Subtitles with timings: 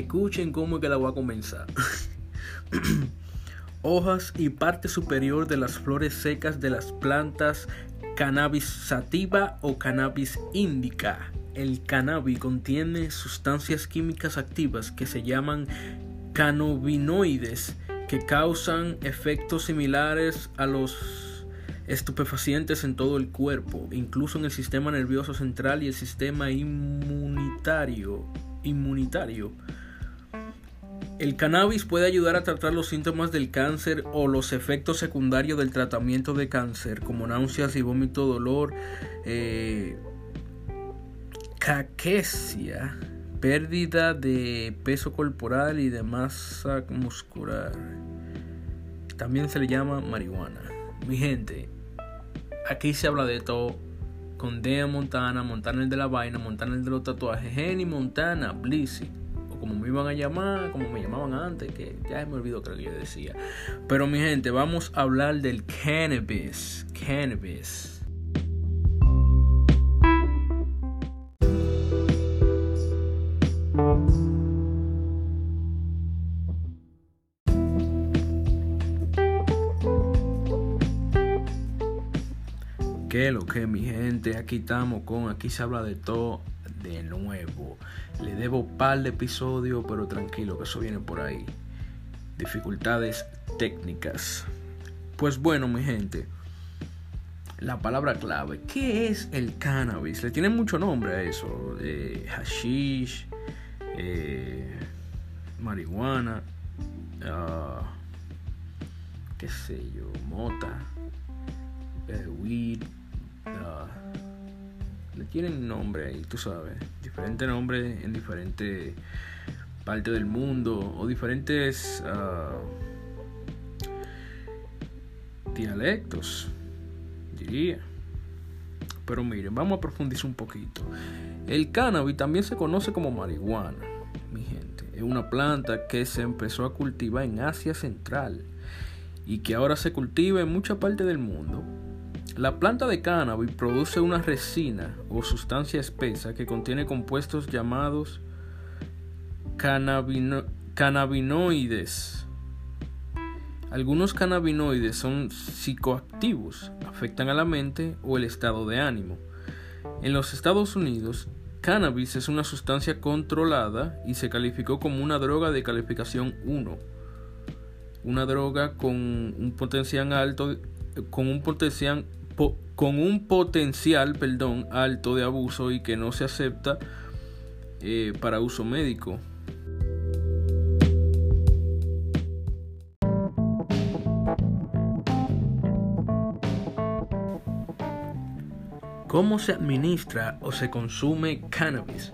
[0.00, 1.66] Escuchen cómo es que la voy a comenzar.
[3.82, 7.68] Hojas y parte superior de las flores secas de las plantas
[8.16, 11.30] cannabis sativa o cannabis indica.
[11.54, 15.66] El cannabis contiene sustancias químicas activas que se llaman
[16.32, 17.76] cannabinoides
[18.08, 21.46] que causan efectos similares a los
[21.86, 28.24] estupefacientes en todo el cuerpo, incluso en el sistema nervioso central y el sistema inmunitario.
[28.62, 29.52] inmunitario.
[31.20, 35.70] El cannabis puede ayudar a tratar los síntomas del cáncer o los efectos secundarios del
[35.70, 38.72] tratamiento de cáncer, como náuseas y vómito, dolor,
[39.26, 39.98] eh,
[41.58, 42.98] caquesia,
[43.38, 47.72] pérdida de peso corporal y de masa muscular.
[49.18, 50.62] También se le llama marihuana.
[51.06, 51.68] Mi gente,
[52.66, 53.76] aquí se habla de todo.
[54.38, 58.52] Con Dea Montana, Montana el de la vaina, Montana el de los tatuajes, Jenny Montana,
[58.52, 59.06] Blissy
[59.60, 62.82] como me iban a llamar, como me llamaban antes, que ya me olvidó lo que
[62.82, 63.36] yo decía.
[63.86, 66.86] Pero mi gente, vamos a hablar del cannabis.
[66.98, 67.98] Cannabis.
[83.08, 84.36] ¿Qué lo que mi gente?
[84.36, 86.40] Aquí estamos con, aquí se habla de todo
[86.82, 87.78] de nuevo.
[88.22, 91.44] Le debo par de episodios, pero tranquilo que eso viene por ahí.
[92.38, 93.24] Dificultades
[93.58, 94.44] técnicas.
[95.16, 96.26] Pues bueno, mi gente.
[97.58, 98.60] La palabra clave.
[98.62, 100.22] ¿Qué es el cannabis?
[100.22, 101.76] Le tiene mucho nombre a eso.
[101.80, 103.26] Eh, hashish,
[103.98, 104.78] eh,
[105.60, 106.42] marihuana,
[107.20, 107.84] uh,
[109.36, 110.78] qué sé yo, mota,
[112.08, 112.82] eh, weed.
[113.46, 114.29] Uh,
[115.24, 118.94] tienen nombre ahí, tú sabes, diferentes nombres en diferentes
[119.84, 122.56] partes del mundo o diferentes ah,
[125.54, 126.48] dialectos,
[127.38, 127.78] diría.
[129.04, 130.82] Pero miren, vamos a profundizar un poquito.
[131.46, 133.84] El cannabis también se conoce como marihuana,
[134.32, 134.88] mi gente.
[134.94, 138.44] Es una planta que se empezó a cultivar en Asia Central
[139.26, 141.64] y que ahora se cultiva en mucha parte del mundo
[142.36, 148.20] la planta de cannabis produce una resina o sustancia espesa que contiene compuestos llamados
[150.74, 152.26] cannabinoides.
[153.70, 159.16] Algunos cannabinoides son psicoactivos, afectan a la mente o el estado de ánimo.
[160.02, 161.28] En los Estados Unidos,
[161.60, 166.78] cannabis es una sustancia controlada y se calificó como una droga de calificación 1.
[168.02, 170.56] Una droga con un potencial alto
[171.10, 172.04] con un potencial
[172.74, 176.78] con un potencial perdón, alto de abuso y que no se acepta
[177.82, 179.18] eh, para uso médico.
[189.06, 192.12] ¿Cómo se administra o se consume cannabis?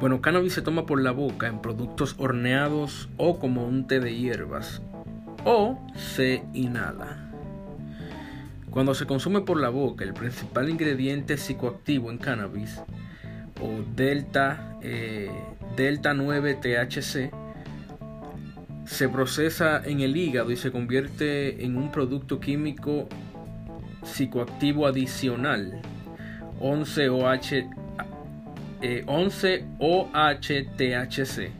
[0.00, 4.14] Bueno, cannabis se toma por la boca en productos horneados o como un té de
[4.14, 4.82] hierbas
[5.44, 7.27] o se inhala.
[8.70, 12.80] Cuando se consume por la boca, el principal ingrediente psicoactivo en cannabis,
[13.60, 15.30] o delta, eh,
[15.76, 17.30] delta 9 THC,
[18.84, 23.08] se procesa en el hígado y se convierte en un producto químico
[24.02, 25.80] psicoactivo adicional,
[26.60, 27.70] 11 OH,
[29.06, 31.50] 11 OHTHC.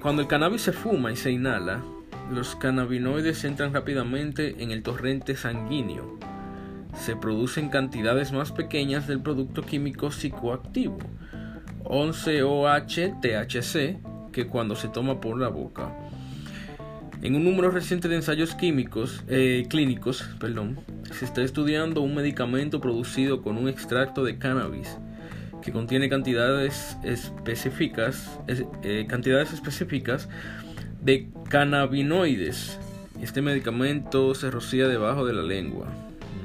[0.00, 1.82] cuando el cannabis se fuma y se inhala,
[2.32, 6.18] los cannabinoides entran rápidamente en el torrente sanguíneo.
[6.94, 10.96] Se producen cantidades más pequeñas del producto químico psicoactivo,
[11.84, 13.98] 11-OH-THC,
[14.32, 15.94] que cuando se toma por la boca.
[17.22, 20.80] En un número reciente de ensayos químicos, eh, clínicos, perdón,
[21.12, 24.98] se está estudiando un medicamento producido con un extracto de cannabis
[25.62, 30.28] que contiene cantidades específicas, eh, cantidades específicas
[31.02, 32.78] de cannabinoides.
[33.20, 35.88] Este medicamento se rocía debajo de la lengua.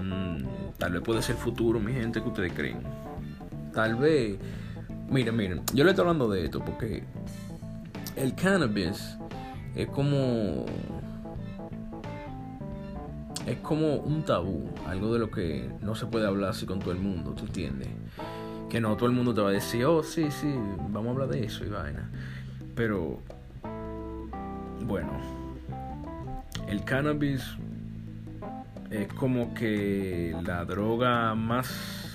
[0.02, 0.44] Mm,
[0.78, 2.80] tal vez puede ser futuro, mi gente, que ustedes creen.
[3.74, 4.38] Tal vez.
[5.10, 7.04] Miren, miren, yo le estoy hablando de esto porque
[8.16, 9.18] el cannabis
[9.76, 10.66] es como.
[13.46, 16.92] Es como un tabú, algo de lo que no se puede hablar así con todo
[16.92, 17.88] el mundo, ¿tú entiendes?
[18.70, 20.54] Que no todo el mundo te va a decir, oh, sí, sí,
[20.90, 22.12] vamos a hablar de eso y vaina.
[22.76, 23.22] Pero
[24.82, 25.12] bueno,
[26.68, 27.44] el cannabis
[28.90, 32.08] es como que la droga más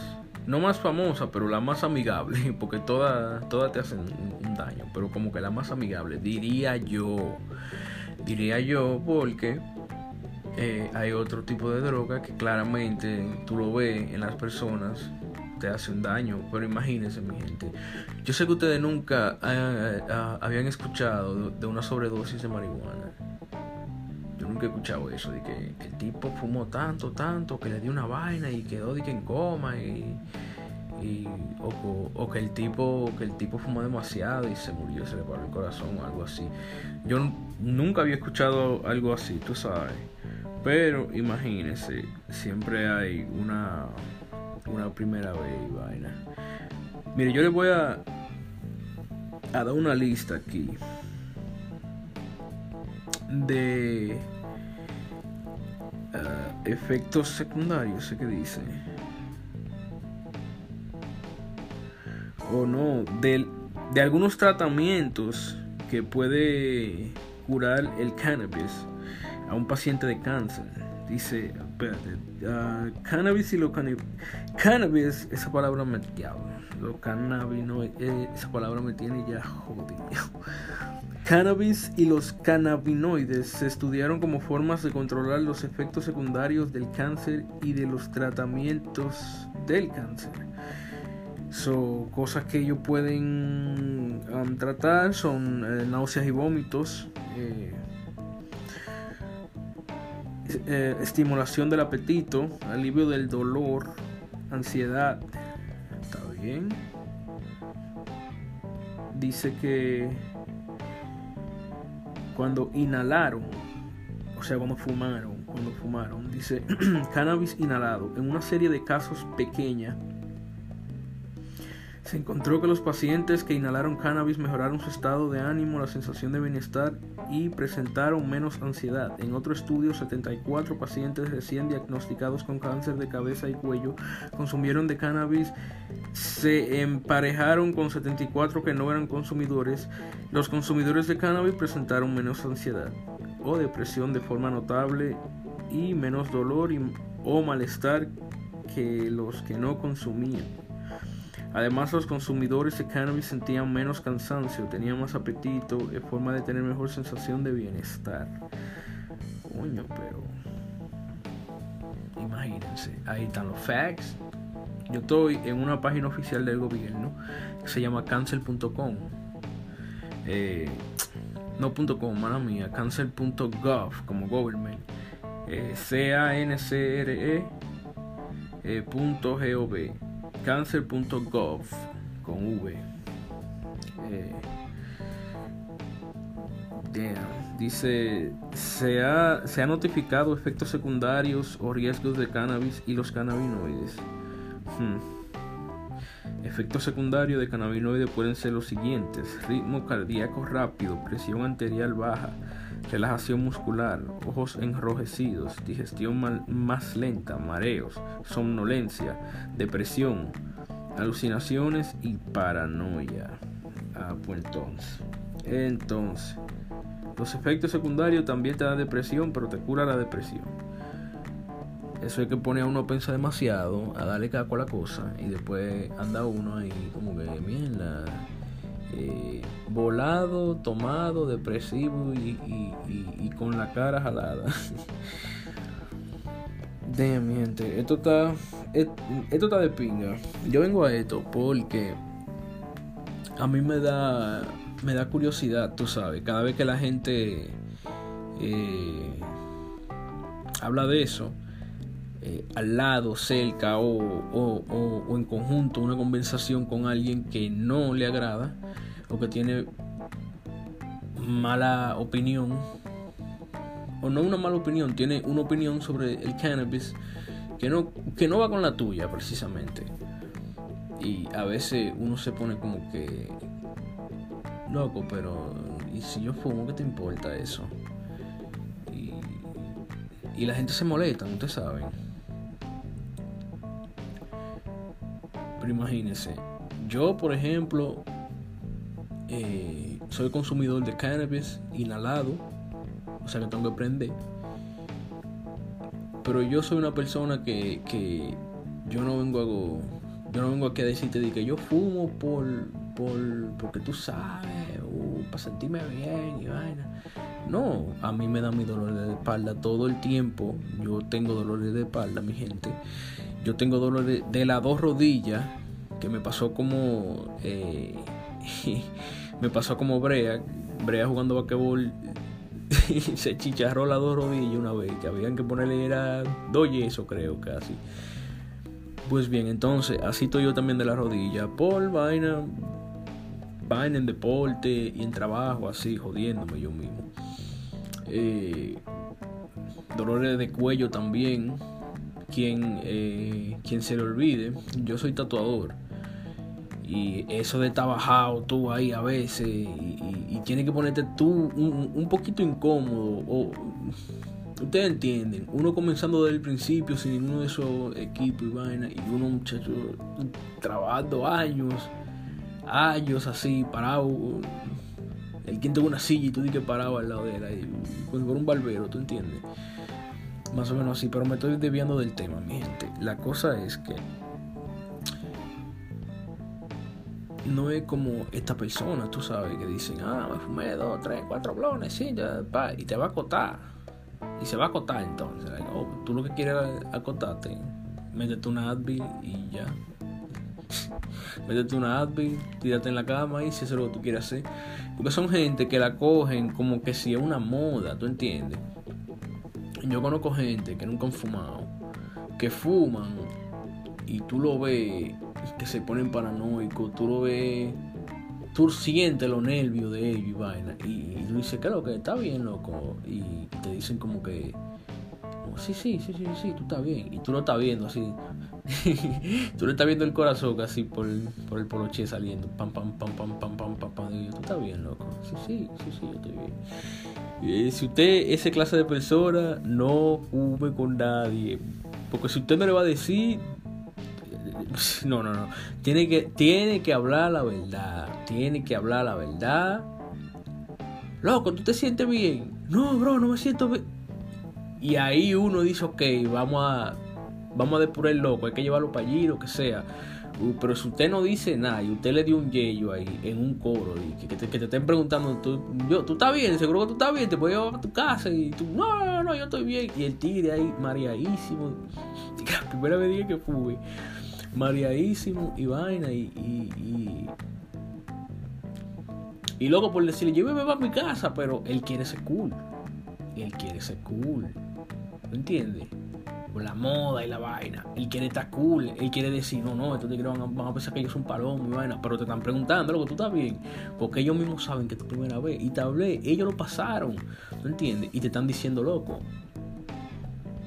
[0.46, 5.08] no más famosa, pero la más amigable, porque todas todas te hacen un daño, pero
[5.10, 7.38] como que la más amigable, diría yo.
[8.24, 9.58] Diría yo porque
[10.56, 15.10] eh, hay otro tipo de droga que claramente tú lo ves en las personas,
[15.62, 17.70] te hace un daño, pero imagínense mi gente.
[18.24, 23.12] Yo sé que ustedes nunca eh, eh, habían escuchado de una sobredosis de marihuana.
[24.38, 27.92] Yo nunca he escuchado eso, de que el tipo fumó tanto, tanto, que le dio
[27.92, 30.18] una vaina y quedó de en coma y,
[31.60, 35.44] o, que el tipo que el tipo fumó demasiado y se murió, se le paró
[35.44, 36.42] el corazón o algo así.
[37.06, 37.30] Yo
[37.60, 39.94] nunca había escuchado algo así, tú sabes.
[40.64, 43.86] Pero imagínense, siempre hay una
[44.66, 46.14] una primera vez vaina.
[47.16, 47.98] Mire, yo les voy a
[49.52, 50.70] a dar una lista aquí
[53.28, 54.18] de
[56.14, 58.60] uh, efectos secundarios, sé que dice.
[62.52, 63.46] O no, de,
[63.94, 65.56] de algunos tratamientos
[65.90, 67.12] que puede
[67.46, 68.86] curar el cannabis
[69.48, 70.81] a un paciente de cáncer.
[71.12, 76.00] Dice, espérate, uh, cannabis y lo cannabis, esa palabra me
[76.80, 80.08] lo cannabinoides, eh, esa palabra me tiene ya jodido.
[81.26, 87.44] Cannabis y los cannabinoides se estudiaron como formas de controlar los efectos secundarios del cáncer
[87.60, 90.32] y de los tratamientos del cáncer.
[91.50, 94.22] So, cosas que ellos pueden
[94.58, 97.74] tratar son eh, náuseas y vómitos, eh,
[100.66, 103.94] eh, estimulación del apetito, alivio del dolor,
[104.50, 105.20] ansiedad.
[106.00, 106.68] ¿Está bien?
[109.14, 110.10] Dice que
[112.36, 113.44] cuando inhalaron,
[114.38, 116.62] o sea, cuando fumaron, cuando fumaron, dice
[117.14, 119.96] cannabis inhalado, en una serie de casos pequeña,
[122.04, 126.32] se encontró que los pacientes que inhalaron cannabis mejoraron su estado de ánimo, la sensación
[126.32, 126.98] de bienestar
[127.30, 129.12] y presentaron menos ansiedad.
[129.18, 133.94] En otro estudio, 74 pacientes recién diagnosticados con cáncer de cabeza y cuello
[134.36, 135.52] consumieron de cannabis,
[136.12, 139.88] se emparejaron con 74 que no eran consumidores.
[140.32, 142.92] Los consumidores de cannabis presentaron menos ansiedad
[143.44, 145.16] o depresión de forma notable
[145.70, 146.70] y menos dolor
[147.24, 148.08] o malestar
[148.74, 150.61] que los que no consumían.
[151.54, 156.62] Además, los consumidores de cannabis sentían menos cansancio, tenían más apetito, de forma de tener
[156.62, 158.26] mejor sensación de bienestar.
[159.42, 160.22] Coño, pero.
[162.16, 164.16] Imagínense, ahí están los facts.
[164.90, 167.12] Yo estoy en una página oficial del gobierno
[167.62, 168.96] que se llama cancel.com.
[170.26, 170.68] Eh,
[171.58, 174.80] no .com, mala mía, cancel.gov como government.
[175.48, 177.44] Eh, C-A-N-C-R-E
[178.64, 180.11] eh, .gov
[180.44, 181.62] cancer.gov
[182.24, 182.76] con V.
[184.10, 184.32] Eh,
[187.58, 193.96] Dice, se ha, se ha notificado efectos secundarios o riesgos de cannabis y los cannabinoides.
[194.78, 196.44] Hmm.
[196.44, 199.38] Efectos secundarios de cannabinoides pueden ser los siguientes.
[199.48, 202.30] Ritmo cardíaco rápido, presión arterial baja,
[202.90, 209.18] relajación muscular, ojos enrojecidos, digestión más lenta, mareos, somnolencia,
[209.56, 210.32] depresión,
[210.96, 213.30] alucinaciones y paranoia.
[213.94, 215.00] Ah, pues entonces.
[215.44, 216.36] Entonces,
[217.16, 220.42] los efectos secundarios también te dan depresión, pero te cura la depresión.
[222.04, 225.14] Eso es que pone a uno a pensar demasiado, a darle caco a la cosa,
[225.18, 228.04] y después anda uno ahí como que, mierda,
[228.92, 234.44] eh, volado, tomado, depresivo y, con la cara jalada.
[236.96, 238.34] Damn, gente, esto está,
[238.72, 240.16] esto está de pinga.
[240.48, 241.94] Yo vengo a esto porque
[243.38, 244.42] a mí me da,
[244.82, 247.50] me da curiosidad, tú sabes, cada vez que la gente
[248.40, 249.20] eh,
[250.60, 251.32] habla de eso,
[252.24, 253.98] eh, al lado, cerca o,
[254.32, 258.54] o, en conjunto una conversación con alguien que no le agrada
[259.08, 259.66] o que tiene
[261.18, 262.56] mala opinión
[264.02, 266.94] o no una mala opinión, tiene una opinión sobre el cannabis
[267.58, 269.82] que no, que no va con la tuya precisamente.
[271.00, 273.28] Y a veces uno se pone como que
[274.70, 275.54] loco, pero
[275.92, 277.64] ¿y si yo fumo qué te importa eso?
[280.36, 282.01] Y la gente se molesta, ustedes saben.
[285.62, 286.34] Pero imagínense,
[286.88, 288.02] yo por ejemplo
[289.28, 292.32] eh, soy consumidor de cannabis inhalado,
[293.24, 294.10] o sea que tengo que aprender.
[296.24, 298.34] Pero yo soy una persona que, que
[298.88, 299.80] yo no vengo
[300.32, 302.44] Yo no vengo aquí a decirte de que yo fumo por,
[302.96, 303.16] por
[303.56, 307.04] porque tú sabes, uh, para sentirme bien y vaina.
[307.48, 310.56] No, a mí me da mi dolor de espalda todo el tiempo.
[310.82, 312.70] Yo tengo dolores de espalda, mi gente.
[313.44, 315.44] Yo tengo dolores de, las dos rodillas,
[316.00, 317.36] que me pasó como...
[317.42, 317.94] Eh,
[319.40, 320.40] me pasó como Brea.
[320.84, 321.92] Brea jugando basquetbol
[323.16, 327.40] se chicharró las dos rodillas una vez, que habían que ponerle era dos yesos creo
[327.40, 327.74] casi.
[329.08, 332.40] Pues bien, entonces, así estoy yo también de la rodilla, por vaina,
[333.68, 337.12] vaina en deporte y en trabajo, así, jodiéndome yo mismo.
[338.06, 338.78] Eh,
[339.96, 341.56] dolores de cuello también.
[342.32, 345.74] Quien, eh, quien se le olvide, yo soy tatuador.
[346.84, 349.96] Y eso de estar bajado tú ahí a veces y,
[350.28, 353.22] y, tienes que ponerte tú un, poquito incómodo.
[353.28, 353.50] O,
[354.62, 359.00] ustedes entienden, uno comenzando desde el principio sin ninguno de esos equipos y vaina, y
[359.10, 359.70] uno muchacho
[360.60, 361.74] trabajando años,
[362.66, 364.40] años así, parado.
[365.46, 367.68] El quien tengo una silla y tú dices parado al lado de él,
[368.10, 369.40] por un barbero, ¿tú entiendes?
[370.54, 372.90] Más o menos así, pero me estoy desviando del tema, mi gente.
[373.00, 373.94] La cosa es que
[377.46, 381.54] no es como esta persona, tú sabes, que dicen, ah, me fumé dos, tres, cuatro
[381.54, 383.58] blones, sí, ya, pa, y te va a acotar.
[384.40, 385.50] Y se va a acotar entonces.
[385.74, 387.56] Oh, tú lo que quieres es acotarte,
[388.14, 389.66] métete una Advil y ya.
[391.48, 394.24] métete una Advil, tírate en la cama y si eso es lo que tú quieres
[394.24, 394.44] hacer.
[394.96, 398.58] Porque son gente que la cogen como que si es una moda, ¿tú entiendes?
[399.88, 401.66] Yo conozco gente que nunca han fumado,
[402.38, 403.16] que fuman
[404.06, 405.14] y tú lo ves
[405.58, 407.74] que se ponen paranoicos, tú lo ves,
[408.54, 412.44] tú sientes los nervios de ellos y vaina, y, tú dices, claro que está bien,
[412.44, 414.54] loco, y te dicen como que,
[415.56, 418.04] sí, sí, sí, sí, sí, tú estás bien, y tú lo estás viendo así,
[419.58, 421.06] tú le estás viendo el corazón casi por,
[421.48, 422.46] por el poloche saliendo.
[422.48, 424.14] Pam, pam, pam, pam.
[424.14, 425.06] Y yo, tú estás bien, loco.
[425.22, 426.52] Sí, sí, sí, sí, yo estoy bien.
[427.42, 431.58] Eh, si usted es esa clase de persona, no fume con nadie.
[432.10, 433.40] Porque si usted me lo va a decir,
[435.04, 435.48] no, no, no.
[435.82, 438.08] Tiene que, tiene que hablar la verdad.
[438.26, 439.84] Tiene que hablar la verdad.
[441.20, 442.52] Loco, ¿tú te sientes bien?
[442.68, 443.84] No, bro, no me siento bien.
[444.80, 446.94] Y ahí uno dice, ok, vamos a
[447.56, 449.84] vamos a depurar el loco, hay que llevarlo para allí, lo que sea.
[450.40, 453.38] Uh, pero si usted no dice nada y usted le dio un yello ahí en
[453.38, 456.58] un coro y que, te, estén preguntando, ¿tú, yo, ¿tú estás bien?
[456.58, 459.22] Seguro que tú estás bien, te puedo llevar a tu casa y tú, no, no,
[459.22, 459.90] no, yo estoy bien.
[459.96, 461.72] Y el tigre ahí, mareadísimo.
[462.62, 463.76] La primera vez que fui
[464.54, 467.28] mareadísimo y vaina y, y,
[469.58, 472.52] y, luego por decirle, lléveme a mi casa, pero él quiere ser cool.
[473.36, 474.48] Él quiere ser cool.
[475.30, 475.86] ¿Me entiendes?
[476.52, 477.86] Por la moda y la vaina.
[477.96, 478.92] Él quiere estar cool.
[478.98, 481.26] Él quiere decir, no, no, entonces van a, van a pensar que yo soy un
[481.26, 482.00] palomo y vaina.
[482.02, 483.58] Pero te están preguntando, loco, tú estás bien.
[483.98, 485.60] Porque ellos mismos saben que es tu primera vez.
[485.60, 487.16] Y te hablé, ellos lo pasaron.
[487.62, 488.10] ¿Me entiendes?
[488.12, 489.20] Y te están diciendo, loco,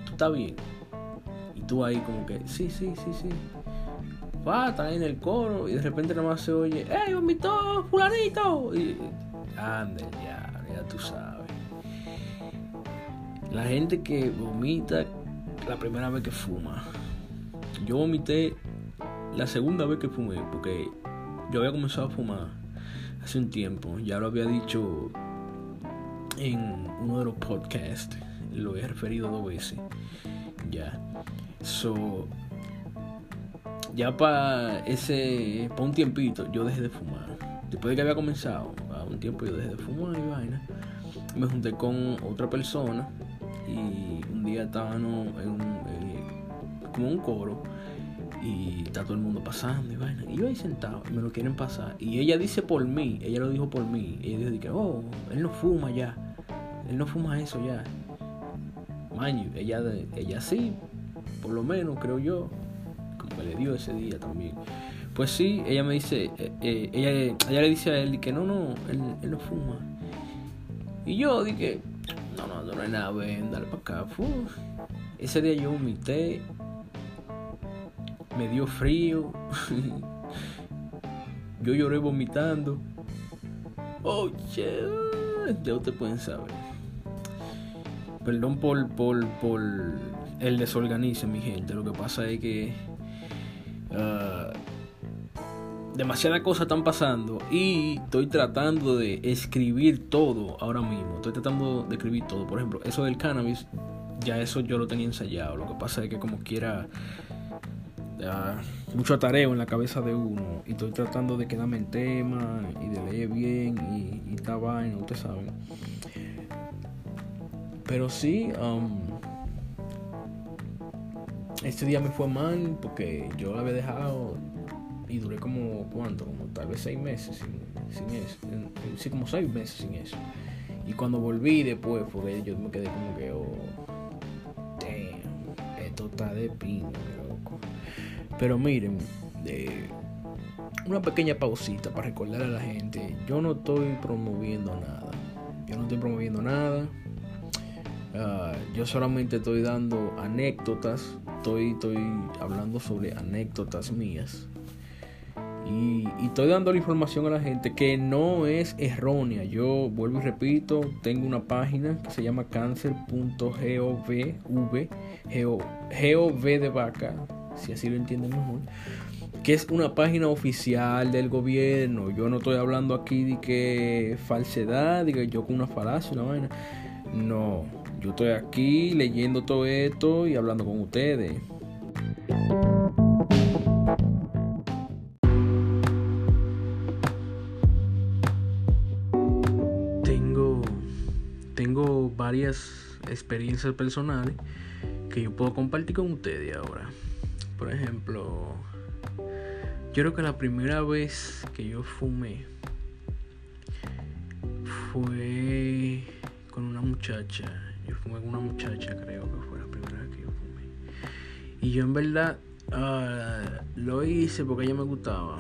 [0.06, 0.56] tú estás bien.
[1.54, 3.30] Y tú ahí como que, sí, sí, sí, sí
[4.48, 8.74] va, está en el coro y de repente nada más se oye, ¡Ey, vomitó fulanito!
[8.76, 8.98] Y
[9.58, 11.50] ande ya, ya tú sabes.
[13.52, 15.06] La gente que vomita
[15.68, 16.84] la primera vez que fuma.
[17.86, 18.56] Yo vomité
[19.36, 20.88] la segunda vez que fumé, porque
[21.52, 22.48] yo había comenzado a fumar
[23.24, 25.12] hace un tiempo, ya lo había dicho
[26.38, 28.18] en uno de los podcasts,
[28.54, 29.80] lo he referido dos veces.
[30.70, 31.00] Ya.
[31.64, 32.28] So,
[33.96, 37.38] ya para ese, para un tiempito, yo dejé de fumar.
[37.72, 40.62] Después de que había comenzado, a un tiempo yo dejé de fumar y vaina.
[41.36, 43.10] Me junté con otra persona
[43.68, 44.05] y
[44.56, 44.98] día estábamos
[45.42, 47.64] en un, eh, como un coro
[48.42, 50.24] y está todo el mundo pasando y vaina.
[50.30, 51.96] Y yo ahí sentado y me lo quieren pasar.
[52.00, 54.20] Y ella dice por mí, ella lo dijo por mí.
[54.22, 56.16] Ella dijo que, oh, él no fuma ya.
[56.90, 57.84] Él no fuma eso ya.
[59.16, 59.82] Man, ella,
[60.16, 60.74] ella sí,
[61.42, 62.50] por lo menos creo yo
[63.38, 64.54] me le dio ese día también.
[65.14, 68.46] Pues sí, ella me dice, eh, eh, ella, ella, le dice a él que no,
[68.46, 69.80] no, él, no fuma.
[71.06, 71.80] Y yo dije,
[72.38, 74.06] no, no, no, hay nada, ven, dale para acá.
[75.18, 76.42] Ese día yo vomité,
[78.38, 79.32] me dio frío,
[81.62, 82.78] yo lloré vomitando.
[84.04, 84.64] Oh, ya
[85.50, 86.52] ustedes pueden saber.
[88.24, 89.62] Perdón por, por, por
[90.40, 91.74] el desorganice, mi gente.
[91.74, 92.74] Lo que pasa es que
[93.98, 94.52] Ah,
[95.96, 101.16] demasiadas cosas están pasando y estoy tratando de escribir todo ahora mismo.
[101.16, 102.46] Estoy tratando de escribir todo.
[102.46, 103.68] Por ejemplo, eso del cannabis,
[104.20, 105.56] ya eso yo lo tenía ensayado.
[105.56, 106.88] Lo que pasa es que como quiera
[108.96, 112.88] mucho atareo en la cabeza de uno y estoy tratando de quedarme en tema y
[112.88, 115.52] de leer bien y, y esta vaina, ustedes saben.
[117.86, 119.00] Pero sí, um,
[121.64, 124.36] este día me fue mal porque yo lo había dejado
[125.08, 126.26] y duré como, ¿cuánto?
[126.26, 127.38] Como tal vez seis meses
[127.90, 128.38] sin, eso.
[128.98, 130.18] Sí, como seis meses sin eso.
[130.88, 133.56] Y cuando volví después, porque yo me quedé como que, oh,
[134.80, 136.92] damn, esto está de pino,
[137.28, 137.60] loco.
[138.38, 138.98] Pero miren,
[140.88, 143.16] una pequeña pausita para recordar a la gente.
[143.28, 145.12] Yo no estoy promoviendo nada.
[145.68, 146.88] Yo no estoy promoviendo nada.
[148.14, 151.18] Ah, yo solamente estoy dando anécdotas.
[151.38, 151.98] Estoy, estoy
[152.40, 154.48] hablando sobre anécdotas mías.
[155.66, 159.44] Y, estoy dando la información a la gente que no es errónea.
[159.44, 164.06] Yo vuelvo y repito, tengo una página que se llama cancer.gov,
[166.04, 167.16] gov de vaca,
[167.56, 168.60] si así lo entienden mejor,
[169.44, 172.12] que es una página oficial del gobierno.
[172.16, 176.50] Yo no estoy hablando aquí de que falsedad, diga yo con una falacia, una vaina.
[177.14, 177.66] No,
[178.02, 181.42] yo estoy aquí leyendo todo esto y hablando con ustedes.
[193.10, 194.36] Experiencias personales
[195.10, 196.90] que yo puedo compartir con ustedes ahora.
[197.58, 198.54] Por ejemplo,
[199.94, 202.46] yo creo que la primera vez que yo fumé
[204.92, 206.04] fue
[206.52, 207.46] con una muchacha.
[207.88, 210.64] Yo fumé con una muchacha, creo que fue la primera vez que yo fumé.
[211.62, 212.38] Y yo en verdad
[212.72, 215.40] ah, lo hice porque ella me gustaba.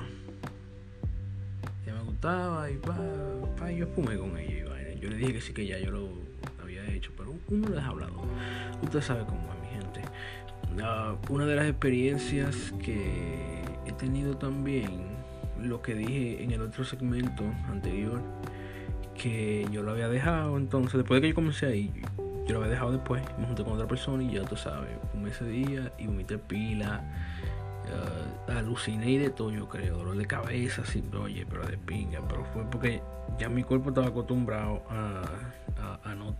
[1.83, 4.65] Ella me gustaba y pa, yo fumé con ella.
[5.01, 6.24] Yo le dije que sí que ya yo lo
[7.15, 8.21] pero uno les ha hablado.
[8.81, 10.01] Usted sabe cómo es, mi gente.
[10.83, 15.15] Ah, una de las experiencias que he tenido también,
[15.61, 18.21] lo que dije en el otro segmento anterior,
[19.15, 21.91] que yo lo había dejado, entonces después de que yo comencé ahí,
[22.45, 25.29] yo lo había dejado después, me junté con otra persona y ya tú sabes, fumé
[25.29, 27.03] ese día y vomité pila,
[28.47, 32.19] uh, aluciné y de todo yo creo, dolor de cabeza, así, oye, pero de pinga,
[32.27, 33.01] pero fue porque
[33.39, 35.23] ya mi cuerpo estaba acostumbrado a
[36.03, 36.35] a, no,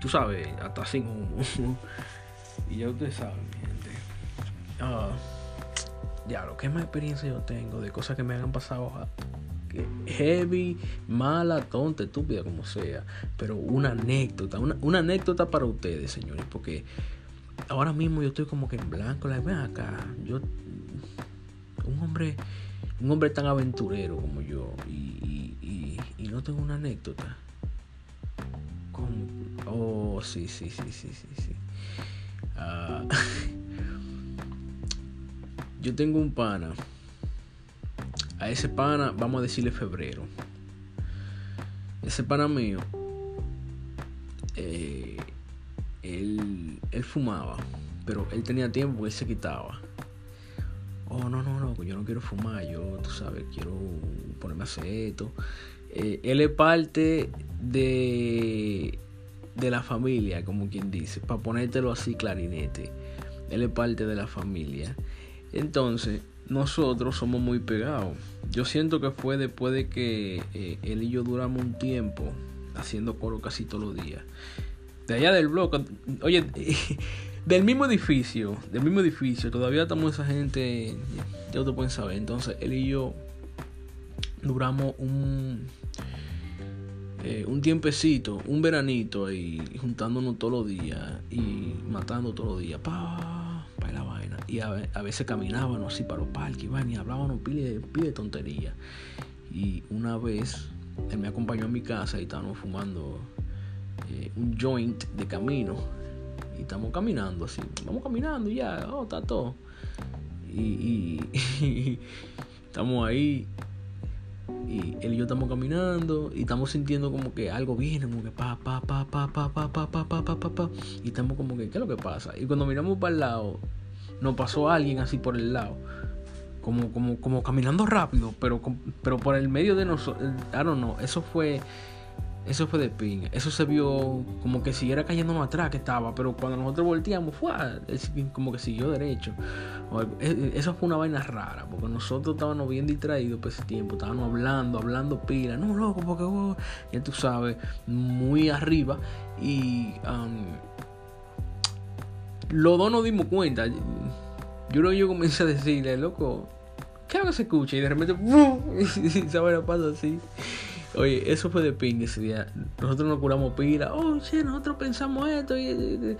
[0.00, 1.76] tú sabes, hasta sin humo.
[2.70, 3.90] y ya ustedes saben, mi gente.
[4.82, 5.10] Uh,
[6.28, 8.92] ya, lo que más experiencia yo tengo de cosas que me han pasado
[10.06, 13.04] heavy, mala, tonta, estúpida, como sea.
[13.36, 16.84] Pero una anécdota, una, anécdota para ustedes, señores, porque
[17.68, 19.28] ahora mismo yo estoy como que en blanco.
[19.28, 20.40] La ven acá, yo,
[21.84, 22.36] un hombre,
[23.00, 27.36] un hombre tan aventurero como yo, y, y no tengo una anécdota.
[29.66, 31.52] Oh, sí, sí, sí, sí, sí, sí.
[32.56, 33.04] Ah,
[35.80, 36.72] yo tengo un pana.
[38.38, 40.22] A ese pana vamos a decirle febrero.
[42.02, 42.80] Ese pana mío,
[44.56, 45.18] eh,
[46.02, 47.58] él, él fumaba,
[48.06, 49.80] pero él tenía tiempo, él se quitaba.
[51.08, 53.72] Oh, no, no, no, yo no quiero fumar, yo, tú sabes, quiero
[54.40, 55.32] ponerme a hacer esto.
[55.94, 58.98] Eh, él es parte de,
[59.56, 62.90] de la familia, como quien dice, para ponértelo así clarinete.
[63.50, 64.94] Él es parte de la familia.
[65.52, 68.16] Entonces, nosotros somos muy pegados.
[68.50, 72.24] Yo siento que fue después de que eh, él y yo duramos un tiempo
[72.74, 74.22] haciendo coro casi todos los días.
[75.06, 75.84] De allá del bloque,
[76.22, 76.44] oye,
[77.46, 80.94] del mismo edificio, del mismo edificio, todavía estamos esa gente,
[81.52, 82.16] ya te pueden saber.
[82.16, 83.14] Entonces, él y yo
[84.42, 85.66] duramos un,
[87.22, 92.80] eh, un tiempecito, un veranito ahí, juntándonos todos los días y matando todos los días,
[92.80, 94.38] pa, pa la vaina.
[94.46, 94.70] Y a,
[95.02, 98.74] veces caminábamos así para los parques, y hablábamos pile, pile de tonterías.
[99.52, 100.68] Y una vez
[101.10, 103.18] él me acompañó a mi casa y estábamos fumando
[104.10, 105.76] eh, un joint de camino.
[106.58, 109.54] Y estamos caminando así, vamos caminando y ya, oh, está todo.
[110.52, 111.20] y
[112.66, 113.46] estamos ahí
[114.68, 118.30] y él y yo estamos caminando y estamos sintiendo como que algo viene, como que
[118.30, 120.70] pa, pa, pa, pa, pa, pa, pa, pa, pa, pa, pa.
[121.02, 122.32] Y estamos como que, ¿qué es lo que pasa?
[122.38, 123.58] Y cuando miramos para el lado,
[124.20, 125.76] nos pasó alguien así por el lado.
[126.62, 128.60] Como, como, como caminando rápido, pero,
[129.02, 130.30] pero por el medio de nosotros.
[130.52, 131.60] I don't know, eso fue
[132.50, 133.28] eso fue de ping.
[133.30, 136.16] Eso se vio como que siguiera cayendo más atrás que estaba.
[136.16, 137.52] Pero cuando nosotros volteamos, fue
[138.32, 139.32] como que siguió derecho.
[140.18, 141.64] E, e, eso fue una vaina rara.
[141.70, 143.94] Porque nosotros estábamos bien distraídos por ese tiempo.
[143.94, 145.56] Estábamos hablando, hablando pila.
[145.56, 146.56] No, loco, porque oh,
[146.92, 148.98] ya tú sabes, muy arriba.
[149.40, 150.46] Y um,
[152.50, 153.68] los dos nos dimos cuenta.
[153.68, 156.48] Yo creo yo comencé a decirle, loco,
[157.06, 157.76] ¿qué hago que se escucha?
[157.76, 158.58] Y de repente, ¡bum!
[158.80, 160.18] y se la pasa así.
[160.94, 162.52] Oye, eso fue de ping ese día.
[162.80, 163.94] Nosotros nos curamos pila.
[163.94, 165.56] Oh, nosotros pensamos esto.
[165.56, 166.16] Y,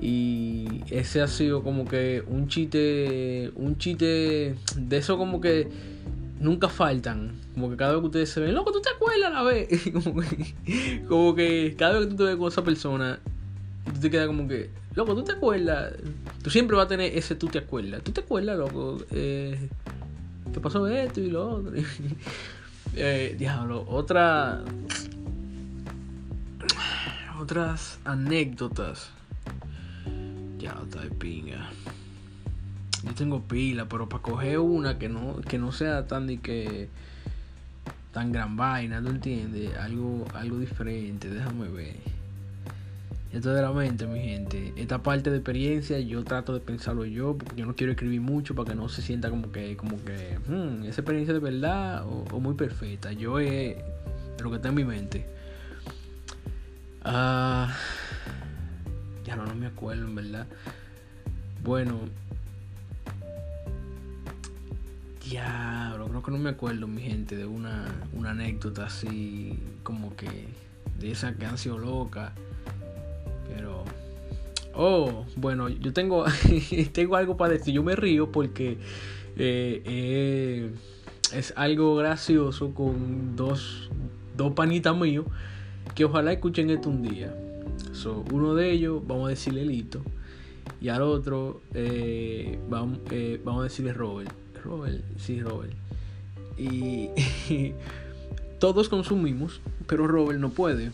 [0.00, 3.50] y ese ha sido como que un chiste.
[3.56, 5.68] Un chiste de eso como que
[6.40, 7.32] nunca faltan.
[7.54, 9.68] Como que cada vez que ustedes se ven, loco, tú te acuerdas a la vez.
[9.92, 13.18] como, que, como que cada vez que tú te ves con esa persona,
[13.92, 15.94] tú te quedas como que, loco, tú te acuerdas.
[16.42, 18.02] Tú siempre vas a tener ese tú te acuerdas.
[18.02, 18.98] Tú te acuerdas, loco.
[19.10, 19.68] Eh,
[20.52, 21.72] ¿Qué pasó esto y lo otro?
[22.94, 24.62] Eh, diablo, otra.
[27.40, 29.10] Otras anécdotas.
[30.58, 31.70] Ya, está de pinga.
[33.04, 36.88] Yo tengo pila, pero para coger una que no, que no sea tan de que.
[38.12, 39.76] tan gran vaina, ¿no entiendes?
[39.76, 42.17] Algo, algo diferente, déjame ver.
[43.32, 44.72] Esto de la mente, mi gente.
[44.76, 48.54] Esta parte de experiencia yo trato de pensarlo yo, porque yo no quiero escribir mucho
[48.54, 52.40] para que no se sienta como que, como que, hmm, esa experiencia de verdad o,
[52.40, 53.12] muy perfecta.
[53.12, 53.76] Yo es
[54.42, 55.26] lo que está en mi mente.
[57.04, 57.76] Ah,
[59.24, 60.46] ya no, no me acuerdo, en verdad.
[61.62, 62.00] Bueno,
[65.28, 70.48] ya, creo que no me acuerdo, mi gente, de una, una anécdota así, como que
[70.98, 72.32] de esa que han sido loca.
[73.54, 73.84] Pero.
[74.74, 76.24] Oh, bueno, yo tengo,
[76.92, 77.74] tengo algo para decir.
[77.74, 78.78] Yo me río porque
[79.36, 80.70] eh, eh,
[81.32, 83.90] es algo gracioso con dos,
[84.36, 85.26] dos panitas míos
[85.94, 87.34] que ojalá escuchen esto un día.
[87.92, 90.02] So, uno de ellos, vamos a decirle Lito,
[90.80, 93.00] y al otro, eh, vamos,
[93.44, 94.32] vamos a decirle Robert.
[94.64, 95.72] Robert, sí, Robert.
[96.56, 97.10] Y
[98.58, 100.90] todos consumimos, pero Robert no puede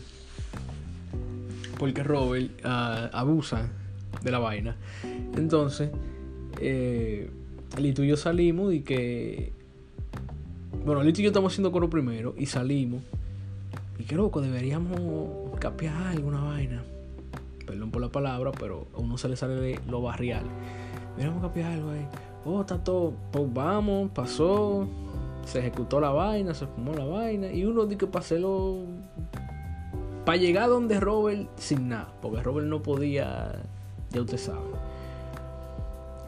[1.77, 3.69] porque Robert ah, abusa
[4.23, 4.75] de la vaina.
[5.35, 5.89] Entonces,
[6.59, 7.29] eh,
[7.77, 9.53] Lito y yo salimos y que.
[10.85, 13.01] Bueno, Lito y yo estamos haciendo coro primero y salimos.
[13.99, 16.83] Y que loco, deberíamos capear alguna vaina.
[17.65, 20.43] Perdón por la palabra, pero a uno se le sale lo barrial.
[21.15, 22.05] Deberíamos capear algo ahí.
[22.45, 23.13] Oh, está todo.
[23.31, 24.87] Pues vamos, pasó.
[25.45, 27.51] Se ejecutó la vaina, se fumó la vaina.
[27.51, 28.85] Y uno dice que pasé lo
[30.25, 33.61] para llegar donde Robert sin nada, porque Robert no podía,
[34.11, 34.59] ya usted sabe.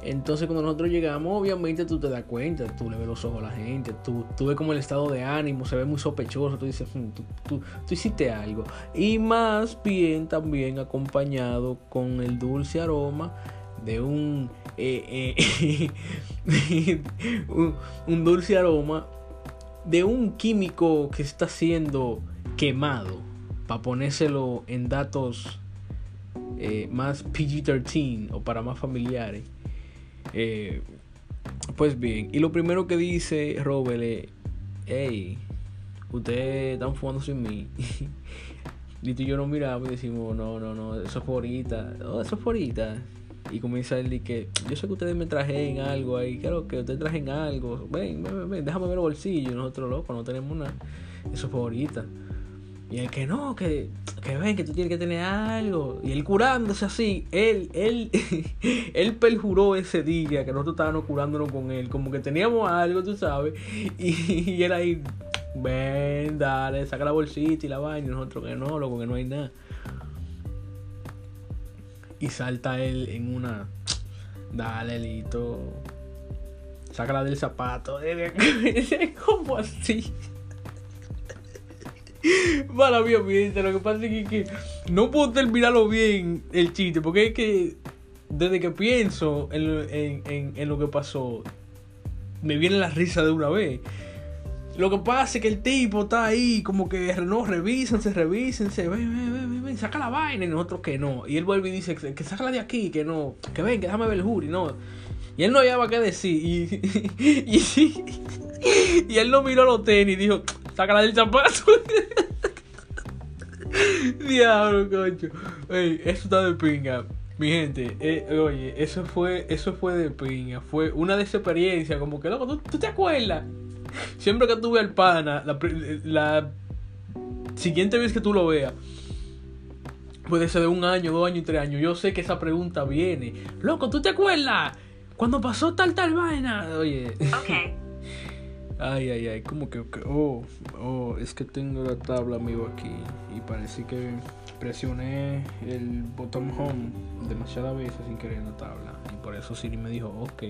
[0.03, 3.47] Entonces cuando nosotros llegamos, obviamente tú te das cuenta, tú le ves los ojos a
[3.47, 6.65] la gente, tú, tú ves como el estado de ánimo, se ve muy sospechoso, tú
[6.65, 8.63] dices, hmm, tú, tú, tú, hiciste algo.
[8.93, 13.33] Y más bien también acompañado con el dulce aroma
[13.83, 15.91] de un, eh, eh,
[17.49, 17.75] un,
[18.07, 19.07] un dulce aroma
[19.83, 22.21] de un químico que está siendo
[22.55, 23.26] quemado
[23.67, 25.59] para ponérselo en datos
[26.57, 29.43] eh, más PG-13 o para más familiares.
[30.33, 30.81] Eh,
[31.75, 34.27] pues bien, y lo primero que dice Robert es,
[34.85, 35.37] hey,
[36.11, 37.67] ustedes están fumando sin mí.
[39.03, 42.37] y y yo nos miramos y decimos, no, no, no, eso fue ahorita, oh, eso
[42.37, 42.97] fue ahorita.
[43.51, 46.79] Y comienza él y que yo sé que ustedes me trajen algo ahí, claro que
[46.79, 50.73] ustedes trajen algo, ven, ven, ven, déjame ver los bolsillos, nosotros locos, no tenemos nada.
[51.31, 52.05] Eso fue ahorita.
[52.89, 53.89] Y el que no, que,
[54.21, 55.99] que ven, que tú tienes que tener algo.
[56.03, 58.09] Y él curándose así, él, él,
[58.93, 61.89] él perjuró ese día que nosotros estábamos curándonos con él.
[61.89, 63.53] Como que teníamos algo, tú sabes.
[63.97, 65.03] Y, él ahí,
[65.55, 68.07] ven, dale, saca la bolsita y la vaina.
[68.07, 69.51] Y nosotros que no, loco, que no hay nada.
[72.19, 73.67] Y salta él en una,
[74.53, 75.59] dale, lito.
[76.91, 77.99] Sácala del zapato.
[79.25, 80.11] ¿Cómo así?
[82.73, 84.45] Mala mía, mi Lo que pasa es que,
[84.91, 87.01] no puedo terminarlo bien el chiste.
[87.01, 87.75] Porque es que
[88.29, 91.43] desde que pienso en, lo que pasó,
[92.41, 93.79] me viene la risa de una vez.
[94.77, 99.11] Lo que pasa es que el tipo está ahí, como que no, revísense, revísense, ven,
[99.11, 101.27] ven, ven, ven, saca la vaina y nosotros que no.
[101.27, 103.87] Y él vuelve y dice que, que la de aquí, que no, que ven, que
[103.87, 104.75] déjame ver el jury, no.
[105.35, 106.81] Y él no había qué decir.
[107.19, 110.41] Y, y, y, él no miró los tenis y dijo,
[110.77, 111.63] sácala del zapato.
[114.27, 115.29] Diablo, coño.
[115.69, 117.05] Ey, eso está de pinga.
[117.39, 120.61] Mi gente, eh, oye, eso fue, eso fue de pinga.
[120.61, 123.43] Fue una de esas experiencias, como que, loco, ¿tú, te acuerdas?
[124.19, 125.57] Siempre que tuve al pana, la,
[126.03, 126.51] la
[127.55, 128.73] siguiente vez que tú lo veas,
[130.29, 131.81] puede ser de un año, dos años, tres años.
[131.81, 133.33] Yo sé que esa pregunta viene.
[133.61, 134.77] Loco, ¿tú te acuerdas?
[135.15, 136.67] Cuando pasó tal, tal vaina.
[136.77, 137.13] Oye.
[137.19, 137.86] Ok.
[138.79, 140.43] Ay, ay, ay, como que, oh,
[140.79, 142.91] oh, es que tengo la tabla, amigo, aquí.
[143.35, 144.11] Y parece que
[144.59, 146.91] presioné el botón home
[147.27, 148.93] demasiadas veces sin querer la tabla.
[149.11, 150.43] Y por eso Siri me dijo, ok.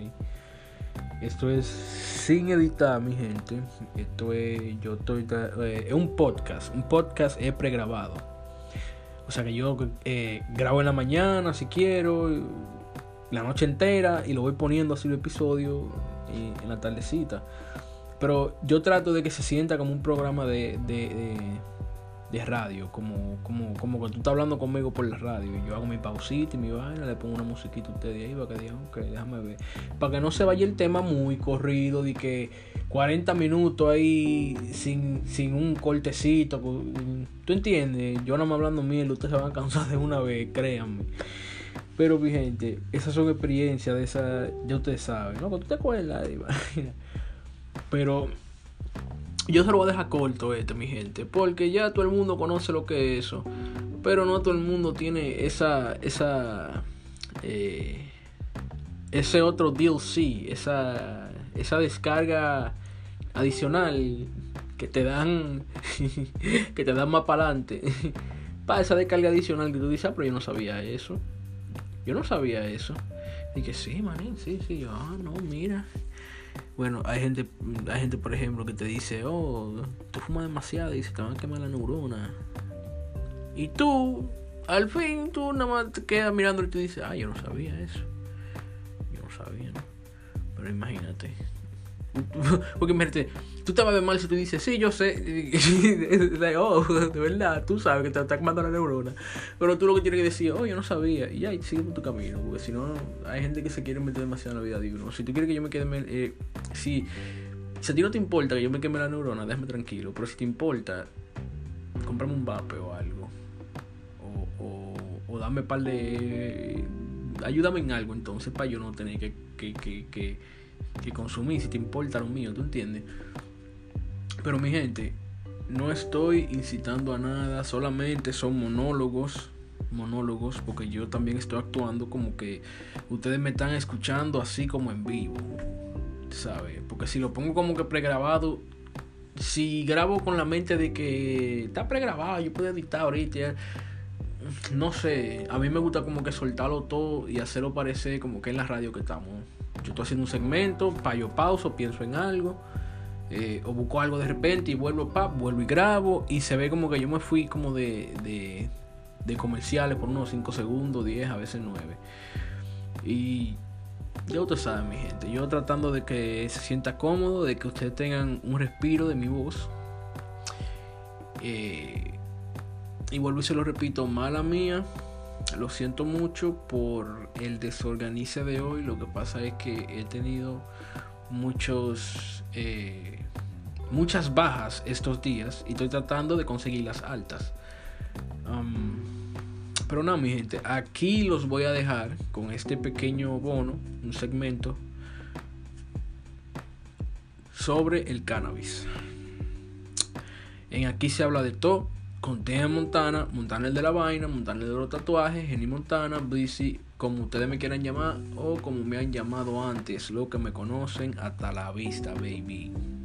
[1.21, 3.61] Esto es sin editar, mi gente.
[3.95, 5.25] Esto es, yo estoy,
[5.61, 6.75] eh, es un podcast.
[6.75, 8.15] Un podcast es pregrabado.
[9.25, 12.29] O sea que yo eh, grabo en la mañana si quiero,
[13.31, 15.87] la noche entera y lo voy poniendo así el episodio
[16.29, 17.43] en la tardecita.
[18.19, 20.79] Pero yo trato de que se sienta como un programa de,
[22.31, 25.49] de radio, como, como, como que tú estás hablando conmigo por la radio.
[25.55, 28.35] Y yo hago mi pausita y mi vaina, le pongo una musiquita a ustedes ahí
[28.35, 29.57] para que digan, ok, déjame ver.
[29.97, 32.49] Para que no se vaya el tema muy corrido, de que
[32.89, 36.59] 40 minutos ahí sin, sin un cortecito.
[37.45, 38.19] ¿Tú entiendes?
[38.25, 41.05] Yo no me hablando mierda, ustedes se van a cansar de una vez, créanme.
[41.95, 45.49] Pero mi gente, esas son experiencias de esa, ya ustedes saben, ¿no?
[45.49, 46.27] tú te acuerdas,
[47.89, 48.27] Pero
[49.47, 52.37] yo se lo voy a dejar corto este, mi gente, porque ya todo el mundo
[52.37, 53.43] conoce lo que es eso,
[54.03, 56.83] pero no todo el mundo tiene esa, esa,
[57.43, 58.09] eh,
[59.11, 62.73] ese otro DLC, esa, esa descarga
[63.33, 64.27] adicional
[64.77, 65.63] que te dan,
[66.75, 67.81] que te dan más para adelante.
[68.65, 71.19] para esa descarga adicional que tú dices, ah, pero yo no sabía eso.
[72.05, 72.93] Yo no sabía eso.
[73.55, 75.85] Y que sí, manín, sí, sí, yo, ah, no, mira.
[76.75, 77.47] Bueno, hay gente,
[77.91, 81.33] hay gente, por ejemplo, que te dice, oh, tú fumas demasiado y se te van
[81.33, 82.33] a quemar la neurona.
[83.55, 84.29] Y tú,
[84.67, 87.79] al fin, tú nada más te quedas mirando y te dices, ah, yo no sabía
[87.79, 87.99] eso.
[89.13, 89.81] Yo no sabía, ¿no?
[90.55, 91.33] Pero imagínate,
[92.79, 93.29] Porque imagínate,
[93.63, 95.51] tú te vas a ver mal si tú dices, sí, yo sé.
[96.57, 99.13] oh, de verdad, tú sabes que te está quemando la neurona.
[99.59, 101.31] Pero tú lo que tienes que decir, oh, yo no sabía.
[101.31, 102.39] Y ya, sigue por tu camino.
[102.39, 102.93] Porque si no,
[103.25, 105.11] hay gente que se quiere meter demasiado en la vida de uno.
[105.11, 105.85] Si tú quieres que yo me quede.
[106.07, 106.33] Eh,
[106.73, 107.05] si,
[107.87, 110.11] a ti no te importa que yo me queme la neurona, déjame tranquilo.
[110.13, 111.05] Pero si te importa,
[112.05, 113.29] cómprame un vape o algo.
[114.59, 114.93] O, o,
[115.27, 116.83] o dame par de.
[117.43, 120.37] Ayúdame en algo entonces para yo no tener que
[121.03, 123.03] que consumí, si te importa lo mío, ¿tú entiendes?
[124.43, 125.13] Pero mi gente,
[125.69, 129.49] no estoy incitando a nada, solamente son monólogos,
[129.91, 132.61] monólogos, porque yo también estoy actuando como que
[133.09, 135.37] ustedes me están escuchando así como en vivo,
[136.29, 136.81] ¿sabes?
[136.87, 138.61] Porque si lo pongo como que pregrabado,
[139.39, 143.55] si grabo con la mente de que está pregrabado, yo puedo editar ahorita,
[144.73, 148.49] no sé, a mí me gusta como que soltarlo todo y hacerlo parecer como que
[148.49, 149.27] en la radio que estamos
[149.87, 152.57] yo estoy haciendo un segmento, pa, yo pauso, pienso en algo,
[153.29, 156.69] eh, o busco algo de repente y vuelvo, pa, vuelvo y grabo, y se ve
[156.69, 158.13] como que yo me fui como de,
[159.25, 161.81] de, comerciales por unos 5 segundos, 10, a veces 9.
[163.05, 163.55] Y
[164.27, 167.95] ya ustedes saben, mi gente, yo tratando de que se sienta cómodo, de que ustedes
[167.95, 169.69] tengan un respiro de mi voz.
[171.41, 172.11] Eh,
[173.09, 174.83] y vuelvo y se lo repito, mala mía
[175.55, 178.83] lo siento mucho por el desorganice de hoy.
[178.83, 180.61] Lo que pasa es que he tenido
[181.29, 183.19] muchos, eh,
[183.91, 187.53] muchas bajas estos días y estoy tratando de conseguir las altas.
[188.45, 188.97] Um,
[189.87, 194.77] pero no, mi gente, aquí los voy a dejar con este pequeño bono, un segmento
[197.53, 198.85] sobre el cannabis.
[200.69, 201.89] En aquí se habla de todo
[202.21, 206.79] con Montana, Montana el de la vaina, Montana el de los tatuajes, Jenny Montana, Blissy,
[206.97, 211.17] como ustedes me quieran llamar o como me han llamado antes, lo que me conocen,
[211.19, 212.96] hasta la vista, baby.